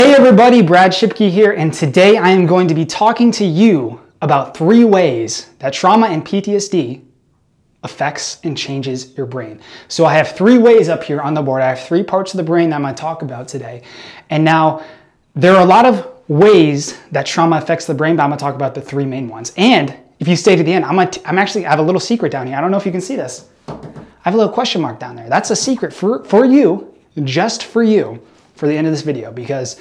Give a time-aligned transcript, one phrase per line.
[0.00, 4.00] Hey everybody, Brad Shipke here, and today I am going to be talking to you
[4.22, 7.02] about three ways that trauma and PTSD
[7.82, 9.60] affects and changes your brain.
[9.88, 11.60] So I have three ways up here on the board.
[11.62, 13.82] I have three parts of the brain that I'm going to talk about today.
[14.30, 14.84] And now
[15.34, 18.44] there are a lot of ways that trauma affects the brain, but I'm going to
[18.44, 19.52] talk about the three main ones.
[19.56, 21.82] And if you stay to the end, I'm, gonna t- I'm actually I have a
[21.82, 22.56] little secret down here.
[22.56, 23.48] I don't know if you can see this.
[23.68, 23.74] I
[24.22, 25.28] have a little question mark down there.
[25.28, 26.94] That's a secret for, for you,
[27.24, 28.22] just for you,
[28.60, 29.80] for the end of this video, because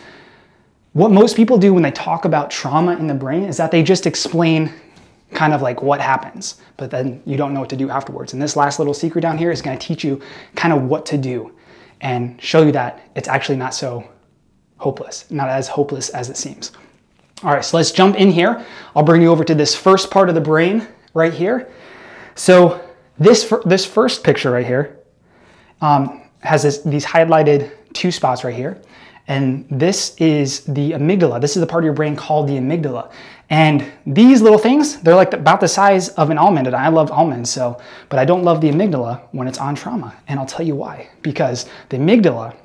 [0.94, 3.84] what most people do when they talk about trauma in the brain is that they
[3.84, 4.74] just explain
[5.34, 8.34] kind of like what happens, but then you don't know what to do afterwards.
[8.34, 10.22] And this last little secret down here is going to teach you
[10.56, 11.54] kind of what to do
[12.02, 14.10] and show you that it's actually not so
[14.78, 16.72] hopeless, not as hopeless as it seems.
[17.44, 18.66] All right, so let's jump in here.
[18.96, 21.70] I'll bring you over to this first part of the brain right here.
[22.36, 22.82] So
[23.20, 25.00] this this first picture right here
[25.82, 28.82] um, has this, these highlighted two spots right here.
[29.28, 31.40] And this is the amygdala.
[31.40, 33.12] This is the part of your brain called the amygdala.
[33.52, 36.68] And these little things, they're like about the size of an almond.
[36.68, 37.80] And I love almonds, so,
[38.10, 40.16] but I don't love the amygdala when it's on trauma.
[40.28, 41.10] And I'll tell you why.
[41.22, 42.56] Because the amygdala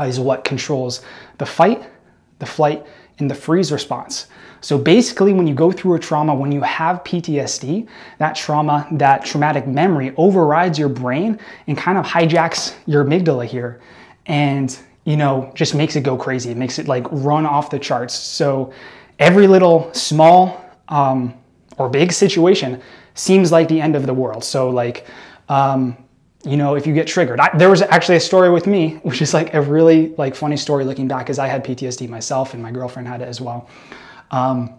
[0.00, 1.02] is what controls
[1.38, 1.82] the fight,
[2.38, 2.86] the flight,
[3.18, 4.26] and the freeze response.
[4.60, 7.86] So basically, when you go through a trauma, when you have PTSD,
[8.18, 13.80] that trauma, that traumatic memory overrides your brain and kind of hijacks your amygdala here.
[14.26, 16.50] And you know, just makes it go crazy.
[16.50, 18.12] It makes it like run off the charts.
[18.12, 18.72] So
[19.20, 21.32] every little small um,
[21.78, 22.82] or big situation
[23.14, 24.42] seems like the end of the world.
[24.42, 25.06] So like,
[25.48, 25.96] um,
[26.44, 29.22] you know, if you get triggered, I, there was actually a story with me, which
[29.22, 32.62] is like a really like funny story looking back, because I had PTSD myself and
[32.62, 33.70] my girlfriend had it as well.
[34.32, 34.74] Um,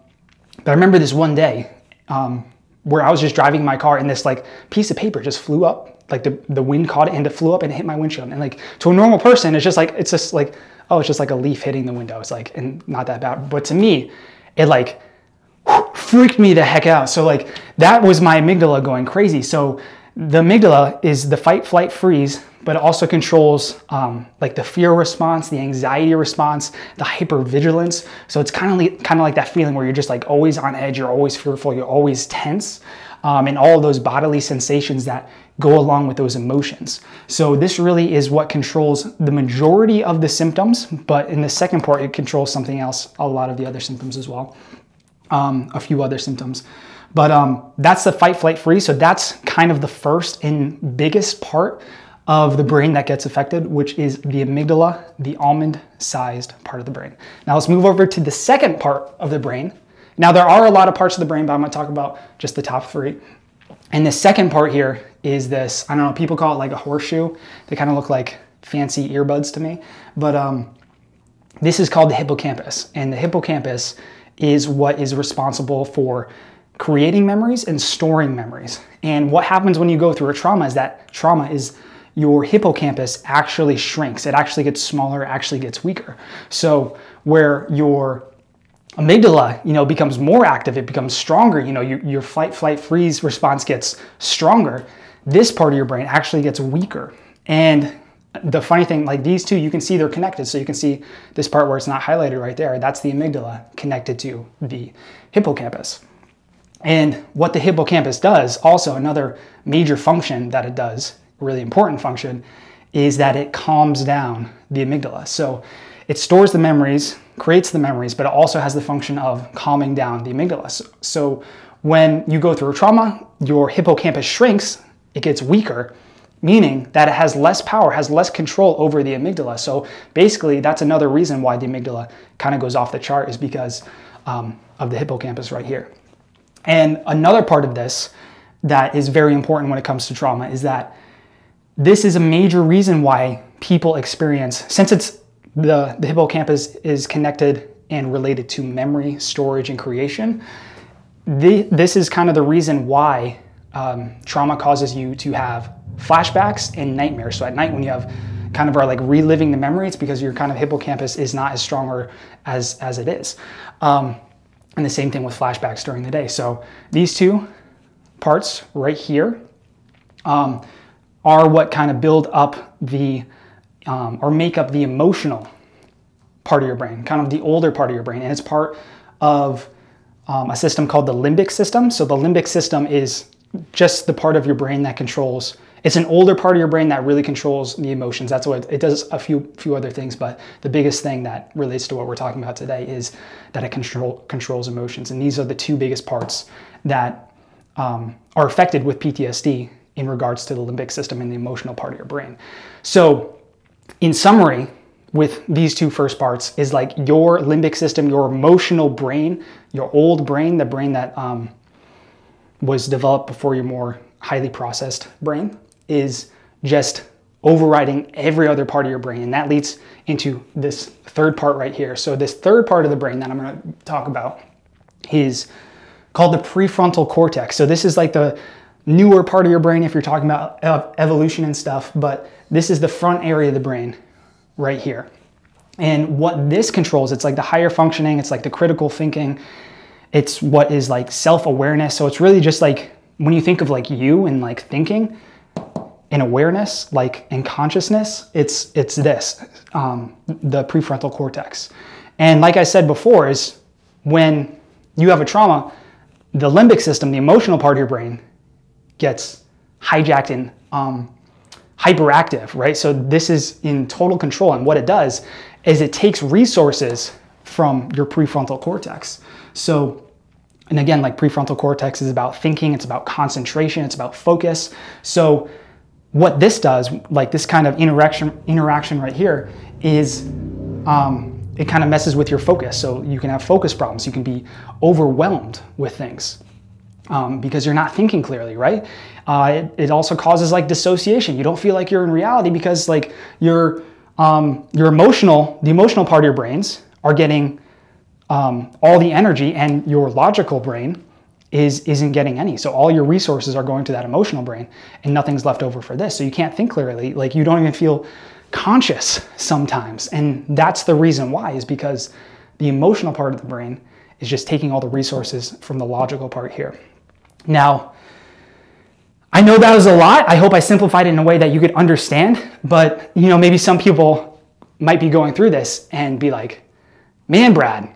[0.58, 1.70] but I remember this one day
[2.08, 2.44] um,
[2.82, 5.64] where I was just driving my car and this like piece of paper just flew
[5.64, 7.96] up like the, the wind caught it and it flew up and it hit my
[7.96, 8.30] windshield.
[8.30, 10.54] And like to a normal person, it's just like, it's just like,
[10.90, 12.18] oh, it's just like a leaf hitting the window.
[12.20, 13.50] It's like, and not that bad.
[13.50, 14.10] But to me,
[14.56, 15.00] it like
[15.94, 17.10] freaked me the heck out.
[17.10, 19.42] So like that was my amygdala going crazy.
[19.42, 19.80] So
[20.18, 24.92] the amygdala is the fight, flight, freeze, but it also controls um, like the fear
[24.92, 28.04] response, the anxiety response, the hypervigilance.
[28.26, 30.58] So it's kind of like, kind of like that feeling where you're just like always
[30.58, 32.80] on edge, you're always fearful, you're always tense,
[33.22, 35.30] um, and all those bodily sensations that
[35.60, 37.00] go along with those emotions.
[37.28, 41.82] So this really is what controls the majority of the symptoms, but in the second
[41.82, 44.56] part, it controls something else, a lot of the other symptoms as well,
[45.30, 46.64] um, a few other symptoms.
[47.14, 48.84] But um, that's the fight, flight, freeze.
[48.84, 51.82] So that's kind of the first and biggest part
[52.26, 56.84] of the brain that gets affected, which is the amygdala, the almond sized part of
[56.84, 57.16] the brain.
[57.46, 59.72] Now let's move over to the second part of the brain.
[60.18, 62.18] Now there are a lot of parts of the brain, but I'm gonna talk about
[62.38, 63.16] just the top three.
[63.92, 66.76] And the second part here is this, I don't know, people call it like a
[66.76, 67.34] horseshoe.
[67.66, 69.80] They kind of look like fancy earbuds to me.
[70.16, 70.74] But um,
[71.62, 72.90] this is called the hippocampus.
[72.94, 73.96] And the hippocampus
[74.36, 76.28] is what is responsible for
[76.78, 78.80] creating memories and storing memories.
[79.02, 81.76] And what happens when you go through a trauma is that trauma is
[82.14, 84.26] your hippocampus actually shrinks.
[84.26, 86.16] It actually gets smaller, actually gets weaker.
[86.48, 88.24] So where your
[88.92, 92.80] amygdala, you know, becomes more active, it becomes stronger, you know, your, your fight, flight,
[92.80, 94.84] freeze response gets stronger,
[95.26, 97.14] this part of your brain actually gets weaker.
[97.46, 97.96] And
[98.44, 100.46] the funny thing, like these two, you can see they're connected.
[100.46, 101.02] So you can see
[101.34, 104.92] this part where it's not highlighted right there, that's the amygdala connected to the
[105.30, 106.00] hippocampus.
[106.82, 112.44] And what the hippocampus does, also another major function that it does, really important function,
[112.92, 115.26] is that it calms down the amygdala.
[115.26, 115.62] So
[116.06, 119.94] it stores the memories, creates the memories, but it also has the function of calming
[119.94, 120.70] down the amygdala.
[120.70, 121.44] So, so
[121.82, 124.82] when you go through a trauma, your hippocampus shrinks,
[125.14, 125.94] it gets weaker,
[126.42, 129.58] meaning that it has less power, has less control over the amygdala.
[129.58, 133.36] So basically, that's another reason why the amygdala kind of goes off the chart is
[133.36, 133.82] because
[134.26, 135.92] um, of the hippocampus right here.
[136.68, 138.10] And another part of this
[138.62, 140.96] that is very important when it comes to trauma is that
[141.76, 145.18] this is a major reason why people experience, since it's
[145.56, 150.44] the, the hippocampus is connected and related to memory, storage, and creation.
[151.26, 153.40] The, this is kind of the reason why
[153.72, 157.36] um, trauma causes you to have flashbacks and nightmares.
[157.36, 158.12] So at night, when you have
[158.52, 161.52] kind of are like reliving the memory, it's because your kind of hippocampus is not
[161.52, 162.10] as strong or
[162.46, 163.36] as as it is.
[163.80, 164.16] Um,
[164.78, 166.28] and the same thing with flashbacks during the day.
[166.28, 167.46] So these two
[168.20, 169.40] parts right here
[170.24, 170.64] um,
[171.24, 173.24] are what kind of build up the
[173.86, 175.48] um, or make up the emotional
[176.44, 178.22] part of your brain, kind of the older part of your brain.
[178.22, 178.78] And it's part
[179.20, 179.68] of
[180.28, 181.90] um, a system called the limbic system.
[181.90, 183.26] So the limbic system is
[183.72, 186.88] just the part of your brain that controls it's an older part of your brain
[186.88, 188.30] that really controls the emotions.
[188.30, 189.08] That's what it does.
[189.12, 192.42] A few few other things, but the biggest thing that relates to what we're talking
[192.42, 193.12] about today is
[193.52, 196.50] that it control controls emotions, and these are the two biggest parts
[196.84, 197.32] that
[197.76, 201.92] um, are affected with PTSD in regards to the limbic system and the emotional part
[201.92, 202.36] of your brain.
[202.82, 203.38] So,
[204.00, 204.68] in summary,
[205.12, 210.26] with these two first parts is like your limbic system, your emotional brain, your old
[210.26, 211.50] brain, the brain that um,
[212.60, 215.56] was developed before your more highly processed brain,
[215.88, 216.30] is
[216.62, 217.04] just
[217.42, 219.22] overriding every other part of your brain.
[219.22, 221.96] And that leads into this third part right here.
[221.96, 224.40] So, this third part of the brain that I'm going to talk about
[225.10, 225.48] is
[226.12, 227.56] called the prefrontal cortex.
[227.56, 228.38] So, this is like the
[228.86, 230.58] newer part of your brain if you're talking about
[230.98, 233.96] evolution and stuff, but this is the front area of the brain
[234.56, 235.10] right here.
[235.78, 239.38] And what this controls, it's like the higher functioning, it's like the critical thinking,
[240.12, 241.94] it's what is like self awareness.
[241.94, 245.18] So, it's really just like when you think of like you and like thinking,
[246.10, 251.70] in awareness, like in consciousness, it's it's this, um, the prefrontal cortex.
[252.18, 253.58] And like I said before, is
[254.04, 254.58] when
[254.96, 255.72] you have a trauma,
[256.32, 258.20] the limbic system, the emotional part of your brain,
[258.96, 259.44] gets
[259.80, 261.14] hijacked and um,
[261.78, 262.76] hyperactive, right?
[262.76, 265.24] So this is in total control, and what it does
[265.64, 267.12] is it takes resources
[267.44, 269.20] from your prefrontal cortex.
[269.52, 270.08] So
[270.70, 274.74] and again, like prefrontal cortex is about thinking, it's about concentration, it's about focus.
[275.02, 275.48] So
[276.12, 279.50] what this does, like this kind of interaction interaction right here,
[279.82, 280.26] is
[280.86, 282.80] um, it kind of messes with your focus.
[282.80, 284.06] So you can have focus problems.
[284.06, 284.44] You can be
[284.82, 286.42] overwhelmed with things
[287.10, 288.86] um, because you're not thinking clearly, right?
[289.26, 291.36] Uh, it, it, also causes like dissociation.
[291.36, 293.82] You don't feel like you're in reality because like your
[294.16, 297.60] um, your emotional, the emotional part of your brains are getting
[298.30, 301.04] um, all the energy, and your logical brain
[301.50, 302.56] is isn't getting any.
[302.56, 304.68] So all your resources are going to that emotional brain
[305.04, 306.16] and nothing's left over for this.
[306.16, 307.14] So you can't think clearly.
[307.14, 308.06] Like you don't even feel
[308.50, 310.08] conscious sometimes.
[310.08, 312.10] And that's the reason why is because
[312.58, 313.80] the emotional part of the brain
[314.20, 316.78] is just taking all the resources from the logical part here.
[317.46, 317.92] Now,
[319.32, 320.28] I know that was a lot.
[320.28, 323.38] I hope I simplified it in a way that you could understand, but you know,
[323.38, 324.42] maybe some people
[324.80, 326.62] might be going through this and be like,
[327.28, 327.88] "Man, Brad,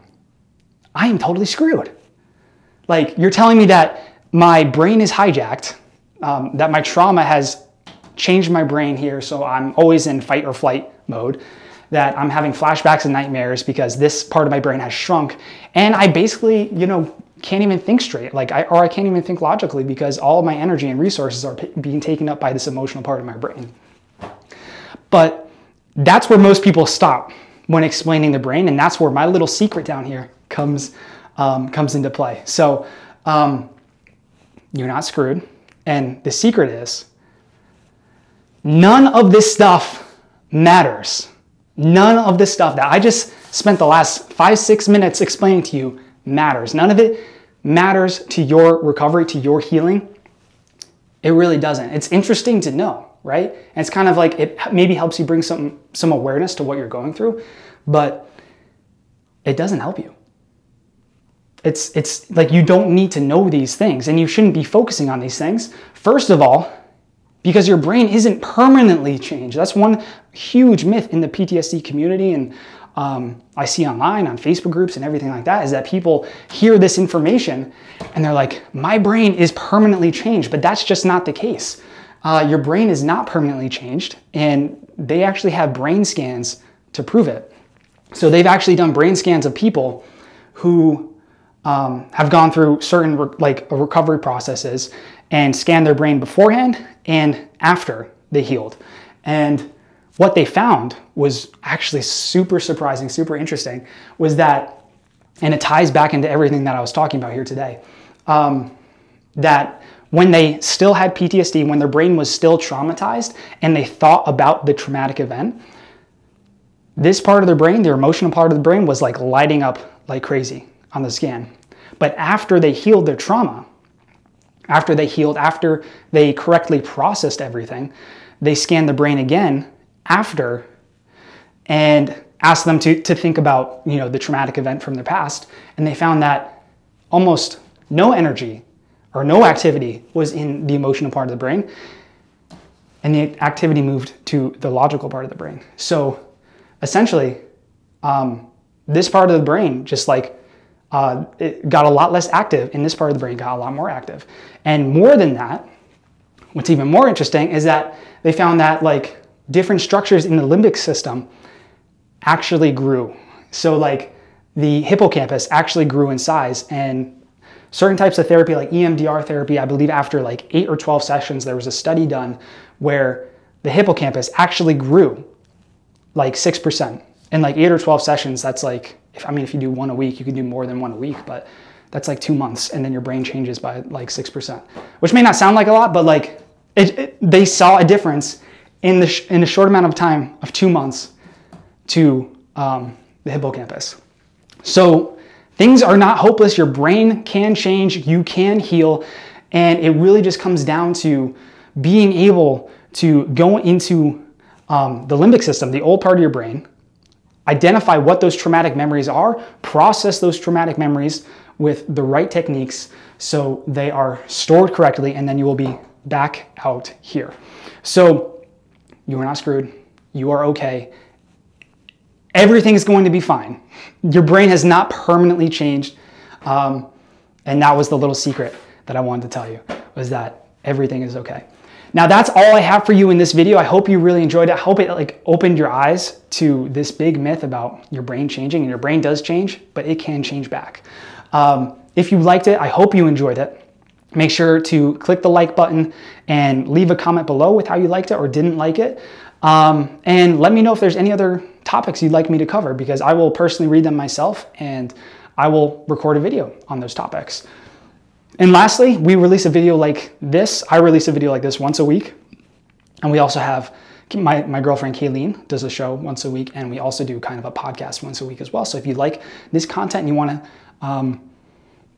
[0.94, 1.90] I am totally screwed."
[2.88, 5.76] Like, you're telling me that my brain is hijacked,
[6.23, 7.67] um, that my trauma has
[8.17, 11.43] changed my brain here, so I'm always in fight or flight mode,
[11.90, 15.37] that I'm having flashbacks and nightmares because this part of my brain has shrunk,
[15.75, 19.23] and I basically, you know, can't even think straight, like I, or I can't even
[19.23, 22.52] think logically because all of my energy and resources are p- being taken up by
[22.52, 23.73] this emotional part of my brain.
[25.11, 25.50] But
[25.96, 27.32] that's where most people stop
[27.67, 30.94] when explaining the brain, and that's where my little secret down here comes
[31.37, 32.43] um, comes into play.
[32.44, 32.87] So
[33.26, 33.70] um,
[34.73, 35.46] you're not screwed.
[35.87, 37.06] And the secret is
[38.62, 40.17] none of this stuff
[40.50, 41.29] matters.
[41.76, 45.76] None of this stuff that I just spent the last five, six minutes explaining to
[45.76, 46.75] you matters.
[46.75, 47.20] None of it
[47.64, 50.08] matters to your recovery, to your healing.
[51.23, 51.90] It really doesn't.
[51.90, 53.50] It's interesting to know, right?
[53.50, 56.78] And it's kind of like it maybe helps you bring some some awareness to what
[56.78, 57.43] you're going through,
[57.87, 58.28] but
[59.44, 60.14] it doesn't help you.
[61.64, 65.09] It's, it's like you don't need to know these things and you shouldn't be focusing
[65.09, 65.73] on these things.
[65.94, 66.73] First of all,
[67.43, 69.56] because your brain isn't permanently changed.
[69.56, 72.55] That's one huge myth in the PTSD community and
[72.94, 76.78] um, I see online on Facebook groups and everything like that is that people hear
[76.78, 77.73] this information
[78.14, 81.81] and they're like, my brain is permanently changed, but that's just not the case.
[82.25, 87.26] Uh, your brain is not permanently changed, and they actually have brain scans to prove
[87.26, 87.52] it.
[88.12, 90.04] So they've actually done brain scans of people
[90.52, 91.12] who
[91.64, 94.90] um, have gone through certain re- like recovery processes
[95.31, 98.76] and scanned their brain beforehand and after they healed.
[99.25, 99.73] And
[100.16, 103.87] what they found was actually super surprising, super interesting,
[104.19, 104.85] was that,
[105.40, 107.81] and it ties back into everything that I was talking about here today,
[108.26, 108.76] um,
[109.37, 114.28] that when they still had PTSD, when their brain was still traumatized and they thought
[114.28, 115.62] about the traumatic event,
[116.95, 119.78] this part of their brain, their emotional part of the brain, was like lighting up
[120.09, 121.50] like crazy on the scan.
[121.99, 123.66] But after they healed their trauma,
[124.68, 127.92] after they healed, after they correctly processed everything,
[128.40, 129.70] they scanned the brain again
[130.06, 130.66] after
[131.66, 135.46] and asked them to, to think about you know the traumatic event from their past.
[135.76, 136.64] And they found that
[137.11, 138.62] almost no energy
[139.14, 141.70] or no activity was in the emotional part of the brain.
[143.04, 145.62] And the activity moved to the logical part of the brain.
[145.76, 146.26] So
[146.82, 147.38] essentially
[148.02, 148.50] um,
[148.87, 150.41] this part of the brain just like
[150.92, 153.61] uh, it got a lot less active, and this part of the brain got a
[153.61, 154.26] lot more active.
[154.64, 155.66] And more than that,
[156.52, 160.76] what's even more interesting is that they found that like different structures in the limbic
[160.76, 161.28] system
[162.25, 163.16] actually grew.
[163.50, 164.14] So like
[164.54, 167.22] the hippocampus actually grew in size and
[167.70, 171.44] certain types of therapy like EMDR therapy, I believe after like 8 or 12 sessions
[171.44, 172.38] there was a study done
[172.78, 173.30] where
[173.62, 175.25] the hippocampus actually grew
[176.14, 177.02] like 6%.
[177.32, 179.90] In like 8 or 12 sessions that's like if, I mean if you do one
[179.90, 181.47] a week, you can do more than one a week, but
[181.90, 184.62] that's like 2 months and then your brain changes by like 6%.
[185.00, 186.40] Which may not sound like a lot, but like
[186.76, 188.40] it, it, they saw a difference
[188.83, 191.12] in the sh- in a short amount of time of 2 months
[191.88, 194.00] to um, the hippocampus.
[194.62, 195.19] So
[195.57, 196.57] things are not hopeless.
[196.57, 199.04] Your brain can change, you can heal,
[199.52, 201.35] and it really just comes down to
[201.81, 204.25] being able to go into
[204.69, 206.66] um, the limbic system, the old part of your brain,
[207.49, 211.26] identify what those traumatic memories are, process those traumatic memories
[211.58, 216.50] with the right techniques so they are stored correctly, and then you will be back
[216.64, 217.32] out here.
[217.82, 218.44] So
[219.06, 219.72] you are not screwed.
[220.12, 220.92] You are okay
[222.34, 223.61] everything is going to be fine.
[224.02, 225.96] Your brain has not permanently changed.
[226.42, 226.88] Um,
[227.44, 228.54] and that was the little secret
[228.87, 229.61] that I wanted to tell you
[229.94, 231.44] was that everything is okay.
[231.94, 233.58] Now that's all I have for you in this video.
[233.58, 234.52] I hope you really enjoyed it.
[234.52, 238.62] I hope it like opened your eyes to this big myth about your brain changing
[238.62, 240.82] and your brain does change, but it can change back.
[241.32, 243.58] Um, if you liked it, I hope you enjoyed it.
[244.14, 245.92] Make sure to click the like button
[246.28, 249.00] and leave a comment below with how you liked it or didn't like it.
[249.42, 252.75] Um, and let me know if there's any other topics you'd like me to cover
[252.75, 254.94] because I will personally read them myself and
[255.37, 257.46] I will record a video on those topics.
[258.39, 260.65] And lastly, we release a video like this.
[260.71, 262.15] I release a video like this once a week.
[263.03, 263.75] And we also have
[264.15, 267.39] my, my girlfriend Kayleen does a show once a week, and we also do kind
[267.39, 268.65] of a podcast once a week as well.
[268.65, 269.23] So if you like
[269.53, 271.31] this content and you want to um,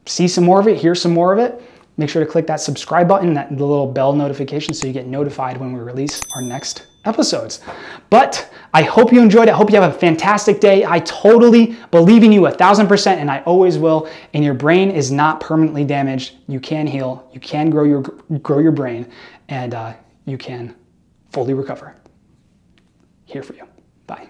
[0.06, 1.62] see some more of it, hear some more of it,
[1.96, 5.56] make sure to click that subscribe button, that little bell notification, so you get notified
[5.56, 7.60] when we release our next episodes.
[8.10, 9.52] But I hope you enjoyed it.
[9.52, 10.84] I hope you have a fantastic day.
[10.84, 14.08] I totally believe in you a thousand percent, and I always will.
[14.32, 16.34] And your brain is not permanently damaged.
[16.48, 17.28] You can heal.
[17.32, 19.10] You can grow your grow your brain,
[19.48, 20.74] and uh, you can
[21.30, 21.94] fully recover.
[23.26, 23.66] Here for you.
[24.06, 24.28] Bye.